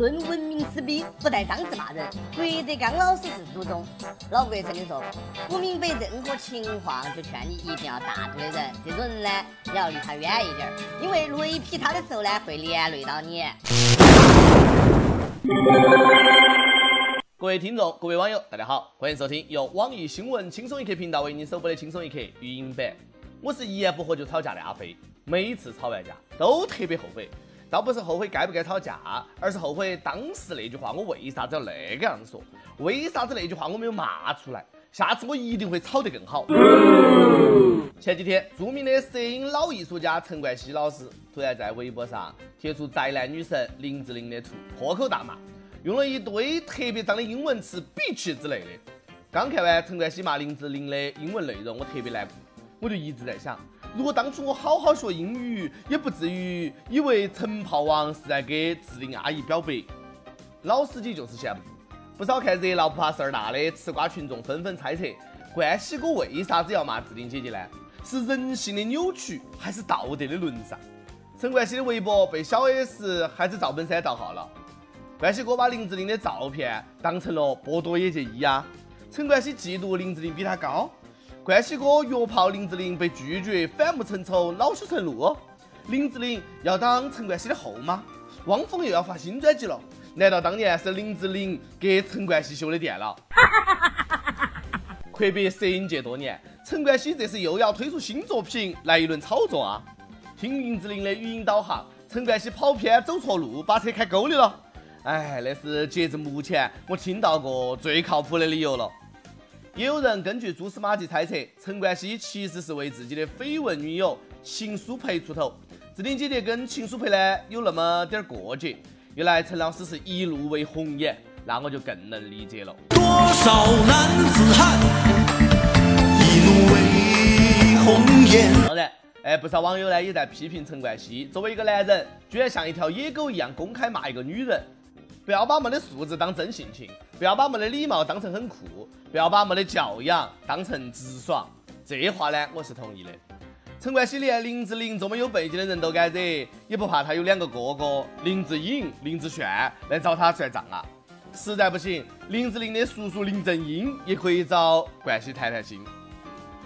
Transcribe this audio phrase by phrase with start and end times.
[0.00, 2.08] 论文明之逼，不带脏字骂人。
[2.34, 3.84] 郭德纲老师是祖宗，
[4.30, 5.04] 老郭曾经说，
[5.46, 8.72] 不明白任何情况，就劝你一定要大度的人。
[8.82, 9.28] 这种人呢，
[9.66, 13.44] 你要离他远一点，因为雷劈他的时候呢，会连累到你。
[17.36, 22.90] 各位听众，各位网友，大家好，欢迎收听由网易新闻轻松一刻频道为您首播的轻松一刻语音版。
[23.42, 24.96] 我是一言不合就吵架的阿飞，
[25.26, 27.28] 每次吵完架都特别后悔。
[27.70, 28.98] 倒不是后悔该不该吵架，
[29.40, 32.42] 而是后悔当时那句话我为啥子要那个样子说？
[32.78, 34.64] 为啥子那句话我没有骂出来？
[34.90, 36.44] 下次我一定会吵得更好。
[38.00, 45.36] 前几天，著名的摄影老艺术家陈冠希老师突然在微博上贴出宅男女神林志玲的图，破口大骂，
[45.84, 48.66] 用了一堆特别脏的英文词 “bitch” 之类的。
[49.30, 52.34] 刚看完陈冠希骂林志玲的英文内容，我特别难过，
[52.80, 53.56] 我就一直在想。
[53.94, 59.82] 如果当初我好好学英语，也不至于以为陈炮王是在给志玲阿姨表白。
[60.62, 61.70] 老司机就是闲不住，
[62.18, 65.04] 不少看热闹不怕事儿大的吃瓜群众纷纷猜测，
[65.54, 67.58] 冠希哥为啥子要骂志玲姐姐呢？
[68.04, 70.78] 是人性的扭曲，还是道德的沦丧？
[71.38, 74.48] 陈冠希的微博被小 S 还是赵本山盗号了。
[75.18, 78.64] 冠希哥把林志玲的照片当成了波多野结衣啊？
[79.10, 80.88] 陈冠希嫉妒林志玲比他高？
[81.42, 85.34] 冠希哥约炮，林志玲被拒绝，反目成仇，恼羞成怒。
[85.88, 88.02] 林志玲要当陈冠希的后妈，
[88.44, 89.80] 汪峰又要发新专辑了。
[90.14, 93.16] 难道当年是林志玲给陈冠希修的电脑？
[95.10, 99.82] 阔别摄影界多年，陈冠希这是又要推出新作品来一轮炒作啊！
[100.38, 104.54] 听林志玲的语音导航，陈冠希跑偏走错路，把车开沟里了。
[105.04, 108.90] 哎，那是截至目前我听到过最靠谱的理由了。
[109.80, 115.54] 也有人根据蛛丝马迹猜测，陈冠希其实是为自己的绯闻女友秦舒培出头。
[115.96, 118.76] 志玲姐姐跟秦舒培呢有那么点过节，
[119.14, 122.76] 原来陈老师是一路为红颜，那我就更能理解了。
[122.90, 124.78] 多少男子汉，
[126.20, 128.52] 一路为红颜。
[128.66, 128.92] 当然，
[129.22, 134.62] 哎，不少网友呢也在批评陈冠希，作为一个男人，居然像一条野狗一样公开骂一个女人。
[135.30, 141.48] 不要把没得素质当真性情，不要把没得礼貌当成很酷，不要把没得教养当成直爽。
[141.86, 143.12] 这话呢，我是同意的。
[143.78, 149.46] 陈冠希连林志玲这么有背景的人都敢惹，也不怕他有两个哥哥林志颖、林志炫
[149.88, 150.84] 来找他算账啊？
[151.32, 155.80] 实在不行，林志玲的叔叔林正英也可以找冠希谈谈心。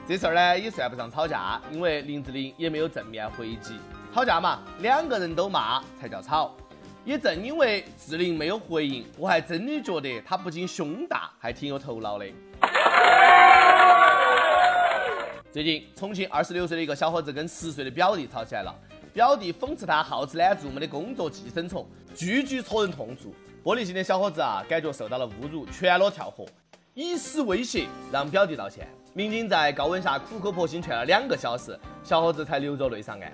[0.08, 3.74] 这事儿呢，也算不上吵架，因为林志玲也没有正面回击。
[4.14, 6.56] 吵架嘛，两个人都骂才叫吵。
[7.04, 12.24] 也正因为志玲没有回应，我还真的觉得她不仅胸大，还挺有头脑的。
[15.52, 18.74] 最近，重庆二十六岁的一个小伙子跟十岁的表弟吵起来了，
[19.12, 23.34] 表弟讽刺他好吃懒做，没得工作，寄生虫，句句戳人痛处。
[23.62, 26.46] 玻璃心的小伙子啊，感觉受到了侮辱，全裸跳河，
[26.94, 28.88] 以死威胁让表弟道歉。
[29.12, 33.30] 民警在高温下苦口婆心劝了两个小时，小伙子才流着泪上岸。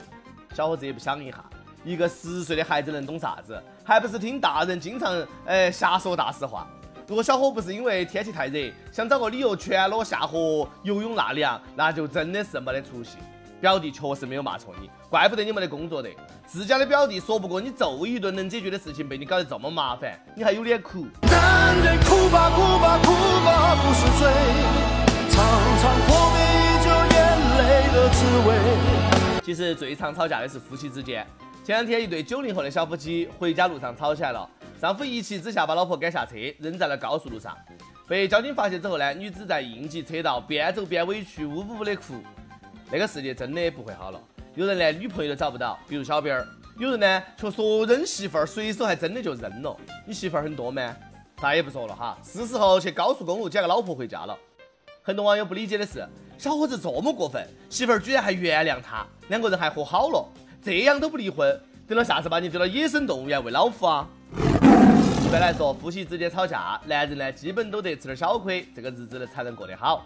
[0.55, 1.45] 小伙子也不想一下。
[1.85, 3.61] 一个十岁的孩子能懂啥子？
[3.85, 6.67] 还不是听大人经常哎瞎说大实话。
[7.07, 13.17] 如果小伙不是因为天气太热，想找个理由全裸下河游泳纳凉，那就真的是没得出息。
[13.61, 16.09] 表弟确实没有骂错你，怪不得你没得工作的。
[16.47, 21.07] 自家的表弟说不过你揍一顿能解决的事情，被你搞得这么麻烦，你还有脸哭？
[21.23, 23.11] 男人哭吧哭吧哭
[23.45, 24.31] 吧不是罪，
[25.31, 25.45] 尝
[25.81, 27.19] 尝破灭已久眼
[27.59, 28.19] 泪的滋
[28.49, 29.41] 味。
[29.43, 31.27] 其实最常吵架的是夫妻之间。
[31.71, 34.51] 前两天，一对九零后的小夫妻回家路上吵起来了。
[34.81, 37.57] 丈夫一气之下把老婆赶下车，扔在了高速路上。
[38.09, 42.15] 被交警发现之后呢，女子在应急车道边走边委屈，呜呜呜的哭。
[42.91, 44.21] 那个世界真的不会好了。
[44.57, 46.45] 有人连女朋友都找不到，比如小编儿；
[46.77, 49.77] 有人呢却说扔媳妇儿，随手还真的就扔了。
[50.05, 50.97] 你媳妇儿很多吗？
[51.41, 54.37] 啥也不说了哈，是时候去高速公路捡个老婆回家了。
[55.03, 56.05] 很多网友不理解的是，
[56.37, 60.29] 小伙子这么过分，媳妇儿居然还原谅他，两个人还和好了。
[60.63, 64.07] 这样都不离婚，等到下次把你丢到野生动物园喂老虎啊！
[64.35, 70.05] 一般来说，夫妻之间吵架，男人呢基本都得吃点小亏，这个日子呢才能过得好。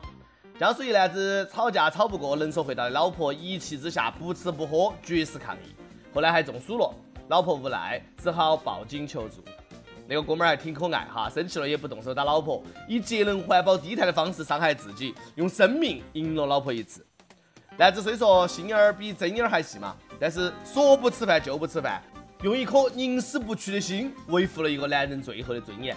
[0.56, 5.74] 江苏一男子吵架吵不过，能说会道的老婆一气之下不吃不喝，绝食抗议，
[6.14, 6.94] 后来还中暑了，
[7.26, 9.42] 老婆无奈只好报警求助。
[10.06, 17.04] 那个哥们儿还挺可爱哈，生气了也不动手打老婆，以节能环保低碳的方式伤害自己，用生命赢了老婆一次。
[17.76, 19.96] 男子虽说心眼儿比针眼儿还细嘛。
[20.20, 22.02] 但是说不吃饭就不吃饭，
[22.42, 25.96] 用一颗宁死不屈的心维护了一个男人最后的尊严。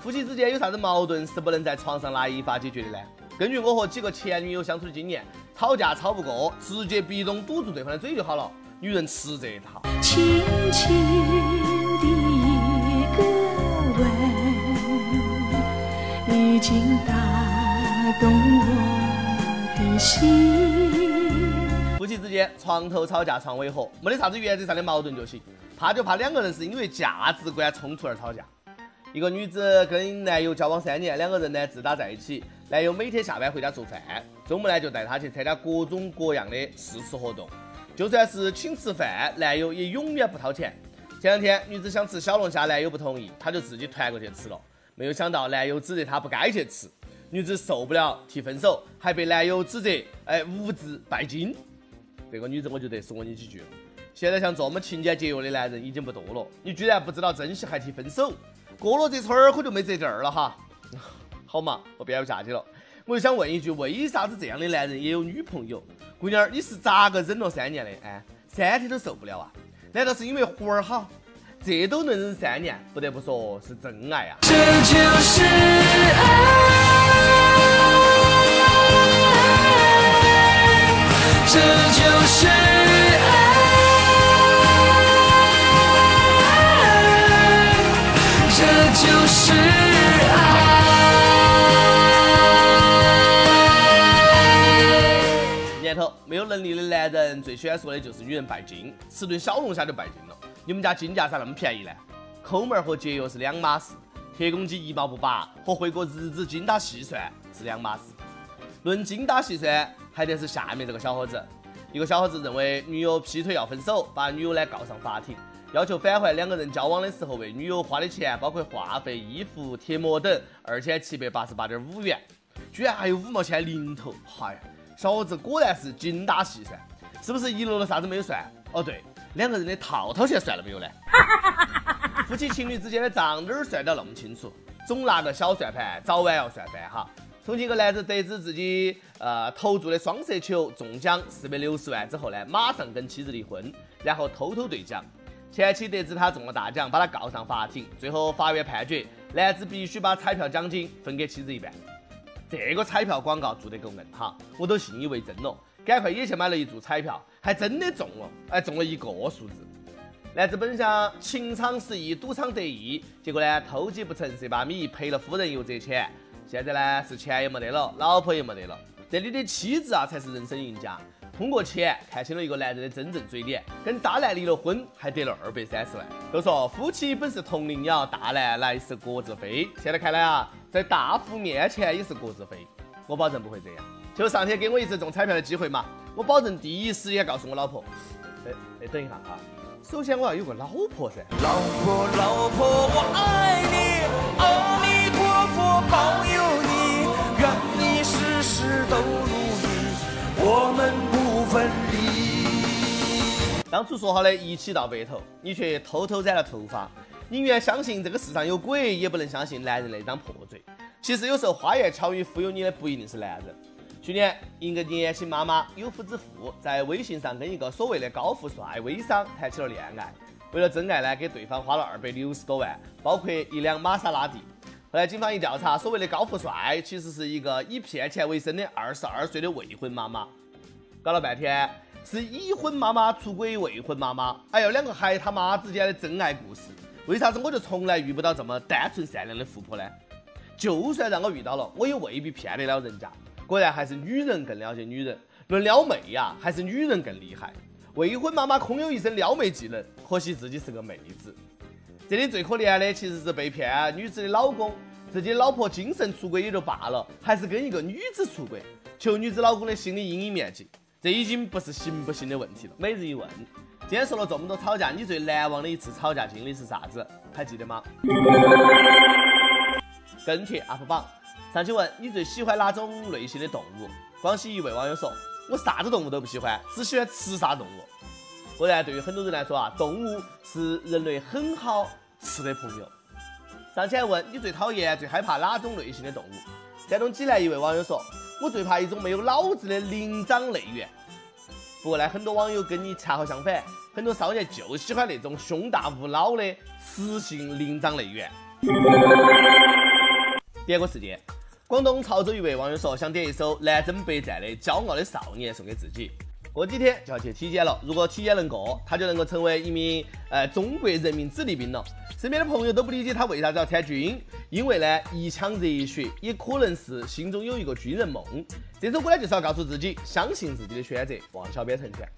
[0.00, 2.98] 夫妻之间有啥子矛盾是不能在床上拿一发解决的呢？
[3.38, 5.24] 根据我和几个前女友相处的经验，
[5.56, 8.50] 吵架吵不过，直接壁咚堵住对方的嘴就好了。
[8.80, 9.82] 女人吃这一套。
[10.00, 10.40] 轻
[10.70, 10.88] 轻
[11.98, 13.22] 的一个
[13.98, 14.08] 吻。
[16.30, 17.14] 已经打
[18.20, 18.64] 动我
[19.76, 21.47] 的心。
[21.98, 25.42] 夫妻之间床头吵架床尾和，没得啥子原则上的矛盾就行。
[25.76, 28.46] 怕就怕两个人是因为价值观冲突而吵架。
[29.12, 34.00] 一个女子跟男友交往三年，两个人呢自打在一起，男友每天下班回家做饭，
[34.46, 37.50] 周末呢就带她去参加各种各样的试吃活动。
[37.96, 40.72] 就算是请吃饭，男友也永远不掏钱。
[41.20, 44.56] 前两天女子想吃小龙虾，男友不同意，她就自己团过去吃了。
[44.94, 46.86] 没有想到男友指责她不该去吃，
[47.30, 49.90] 女子受不了提分手，还被男友指责
[50.26, 51.52] 哎无知拜金。
[52.30, 53.66] 这个女子我就得说你几句了。
[54.14, 58.32] 现在像这么勤俭节约的男人已经不多了，你居然不知道珍惜还提分手，
[58.78, 60.56] 过了这村儿可就没这店儿了哈。
[61.46, 62.64] 好嘛，我编不下去了，
[63.06, 65.82] 我就想问一句，为啥子这样的男人也有女朋友？
[66.18, 67.90] 姑娘，你是咋个忍了三年的？
[68.02, 69.52] 哎，三天都受不了啊？
[69.92, 71.08] 难道是因为活儿好？
[71.64, 74.38] 这都能忍三年，不得不说是真爱啊！
[74.42, 76.47] 这就是爱，
[81.50, 82.52] 这就是爱，
[88.50, 88.58] 这
[88.92, 90.36] 就是爱。
[95.80, 100.36] 年头没有能力的男人最喜欢说的就是女人拜金，吃顿小龙虾就拜金了。
[100.66, 101.90] 你们家金价咋那么便宜呢？
[102.42, 103.94] 抠门和节约是两码事，
[104.36, 108.02] 铁公鸡一毛不拔和会过日子精打细算是两码事。
[108.82, 111.40] 论精打细算，还得是下面这个小伙子。
[111.92, 115.36] 一个小伙子认为女友劈腿要分手，把女友呢告上法庭，
[115.72, 122.20] 要求返还两个人交往的时候为女友花的钱，包括话费、衣服、贴膜等二千七百八十八点五元，
[122.72, 124.12] 居然还有五毛钱零头。
[124.26, 124.60] 嗨，
[124.96, 126.76] 小伙子果然是精打细算，
[127.22, 128.44] 是不是遗漏了啥子没有算？
[128.72, 129.04] 哦对，
[129.34, 130.86] 两个人的套套钱算了没有呢？
[132.26, 134.52] 夫妻情侣之间的账哪儿算得那么清楚？
[134.84, 137.08] 总拿个小算盘，早晚要算翻哈。
[137.48, 143.72] 重庆一个男子得知自己呃投注的双色球中奖四百六十万之后呢，马上跟妻子离婚，
[144.04, 145.02] 然后偷偷兑奖。
[145.50, 149.02] 前妻得知他中了大奖，把他告上法庭，最后法院判决
[149.32, 151.72] 男子必须把彩票奖金分给妻子一半。
[152.50, 159.66] 这个彩票广告做得够硬哈，我都信以为真了，赶快也去买了一注彩票，还真的中了，哎，中了一个数字。
[160.34, 166.10] 男子本想情场失意，赌场得意，结果呢偷鸡不成蚀把米，赔了夫人又折钱。
[166.50, 168.74] 现在呢是钱也没得了，老婆也没得了，
[169.10, 170.98] 这里的妻子啊才是人生赢家。
[171.36, 176.06] 通过钱看清了一个男人的真正嘴脸，跟渣男离了婚还得了二百三十万。
[176.32, 179.68] 都说夫妻本是同林鸟，大难来时各自飞。
[179.82, 182.66] 现在看来啊，在大富面前也是各自飞。
[183.06, 183.84] 我保证不会这样，
[184.14, 185.84] 就上天给我一次中彩票的机会嘛，
[186.16, 187.84] 我保证第一时间告诉我老婆。
[188.46, 188.52] 哎
[188.82, 189.36] 哎，等一下哈，
[189.82, 191.22] 首先我要有个老婆噻。
[191.42, 194.97] 老婆，老婆，我爱你，
[195.82, 197.06] 保佑你，
[197.38, 197.48] 愿
[197.78, 199.68] 你事事都如意，
[200.40, 203.70] 我们不分离。
[203.70, 206.90] 当初说好的一起到白头，你却偷偷染了头发。
[207.28, 210.64] 宁愿相信这个世上有鬼，也不能相信男人那张破嘴。
[211.02, 213.54] 其实有时候花言巧语忽悠你的不一定是男人。
[214.00, 220.12] 去年，一个年轻妈妈有夫之妇在微信上跟一个所谓的高富帅微商谈起了恋爱。
[220.52, 224.38] 为了真爱呢，给对方花了二百六十多万，包括一辆玛莎拉蒂。
[224.90, 230.26] 后来警方一调查，所谓的高富帅其实是一个以骗钱为生的二十二岁的未婚妈妈。
[231.02, 231.68] 搞了半天
[232.06, 236.62] 是已婚妈妈出轨未婚妈妈，哎呦，两个孩他妈之间的真爱故事。
[237.04, 239.84] 为啥子我就从来遇不到这么单纯善良的富婆呢？
[240.56, 243.12] 就算让我遇到了，我也未必骗得了人家。
[243.46, 247.52] 果然还是女人更了解女人，论撩妹呀，还是女人更厉害。
[247.94, 251.36] 未婚妈妈空有一身撩妹技能，可惜自己是个妹子。
[252.08, 254.72] 这里最可怜的其实是被骗女子的老公，
[255.10, 258.62] 自己的老婆精神出轨也就罢了，还是跟一个女子出轨，
[258.98, 260.68] 求女子老公的心理阴影面积。
[261.00, 262.72] 这已经不是行不行的问题了。
[262.76, 263.26] 每日一问，
[263.82, 267.06] 今天说了这么多吵架，你最难忘的一次吵架经历是啥子？
[267.32, 267.82] 还记得吗？
[270.26, 271.06] 跟帖 UP 榜，
[271.54, 273.88] 上期问你最喜欢哪种类型的动物？
[274.20, 275.10] 广西一位网友说
[275.48, 277.80] ：“我啥子动物都不喜欢，只喜欢吃啥动物。”
[278.58, 281.88] 果然，对于很多人来说啊，动物是人类很好
[282.20, 282.86] 吃的朋友。
[283.78, 286.90] 上期还问你最讨厌、最害怕哪种类型的动物？
[286.90, 288.02] 山东济南一位网友说
[288.42, 290.88] ：“我最怕一种没有脑子的灵长类猿。”
[291.80, 293.62] 不过呢，很多网友跟你恰好相反，
[293.94, 298.28] 很多少年就喜欢那种胸大无脑的雌性灵长类猿。
[300.66, 301.16] 点歌事件，
[301.68, 306.10] 广东潮州一位网友说想点一首南征北战的《骄傲的少年》送给自己。
[306.52, 307.80] 过几天就要去体检了。
[307.84, 311.84] 如果体检能过，他就能够成为一名呃中国人民子弟兵了。
[312.18, 318.24] 身边的朋友都不理解他为啥子要参军，因为呢一腔热血，也可能是心中有一个军人梦。
[318.80, 322.08] 这首歌呢就是要告诉自己，相信自己的选择，望小编成全，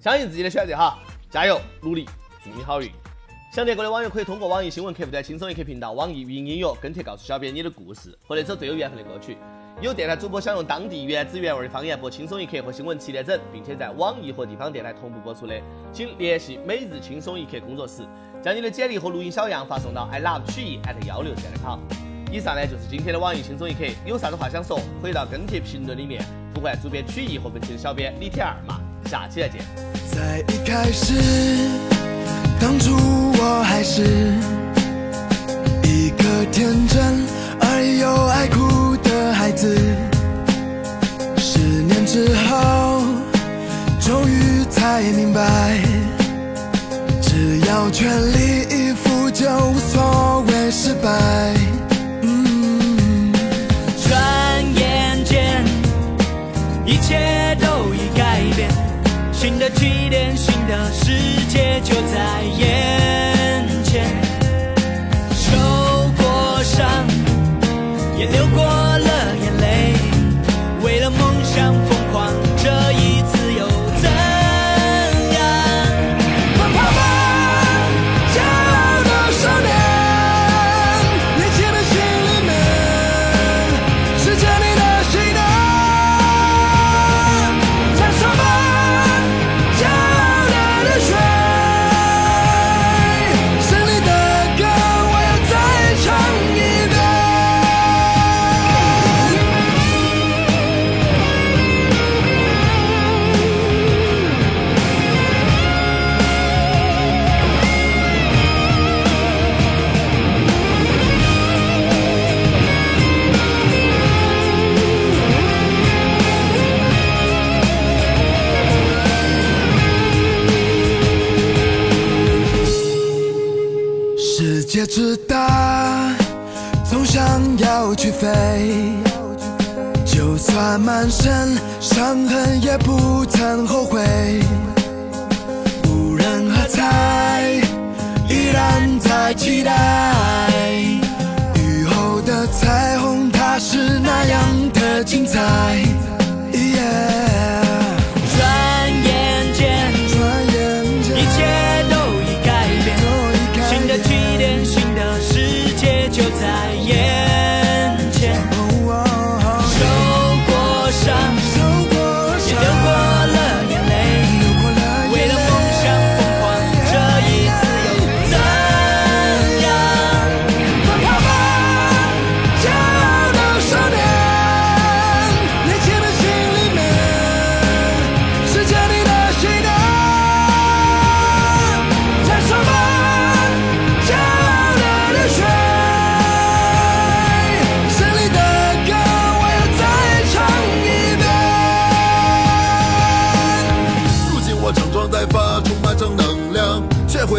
[0.00, 0.98] 相信自己的选择哈，
[1.30, 2.06] 加油努力，
[2.42, 2.90] 祝你好运。
[3.52, 9.38] 想点歌的网友可以通过网易新闻客户端“轻松一刻”频道、网易云音乐跟帖告诉小编你的故事和那首最有缘分的歌曲。
[9.82, 15.54] 有电台主播想用当地原汁原味的方言播《轻松一刻》和新闻七点整，并且在网易和地方电台同步播出的，
[15.92, 18.02] 请联系每日轻松一刻工作室，
[18.42, 21.78] 将你的简历和录音小样发送到 i love 曲艺 at 幺六三 com。
[22.32, 28.80] 以上呢就是今天的网易轻松一刻，有啥子话想说，可以到跟帖评论里面呼唤主编曲艺和本期的小编李铁二嘛。
[29.04, 29.60] 下期再见。
[30.10, 31.12] 在一开始，
[32.58, 34.02] 当初我还是
[35.84, 37.26] 一个天真
[37.60, 39.76] 而又爱哭的孩子。
[41.36, 43.02] 十年之后，
[44.00, 45.80] 终于才明白，
[47.22, 50.65] 只要全力以赴，就无所谓
[132.84, 133.05] 伤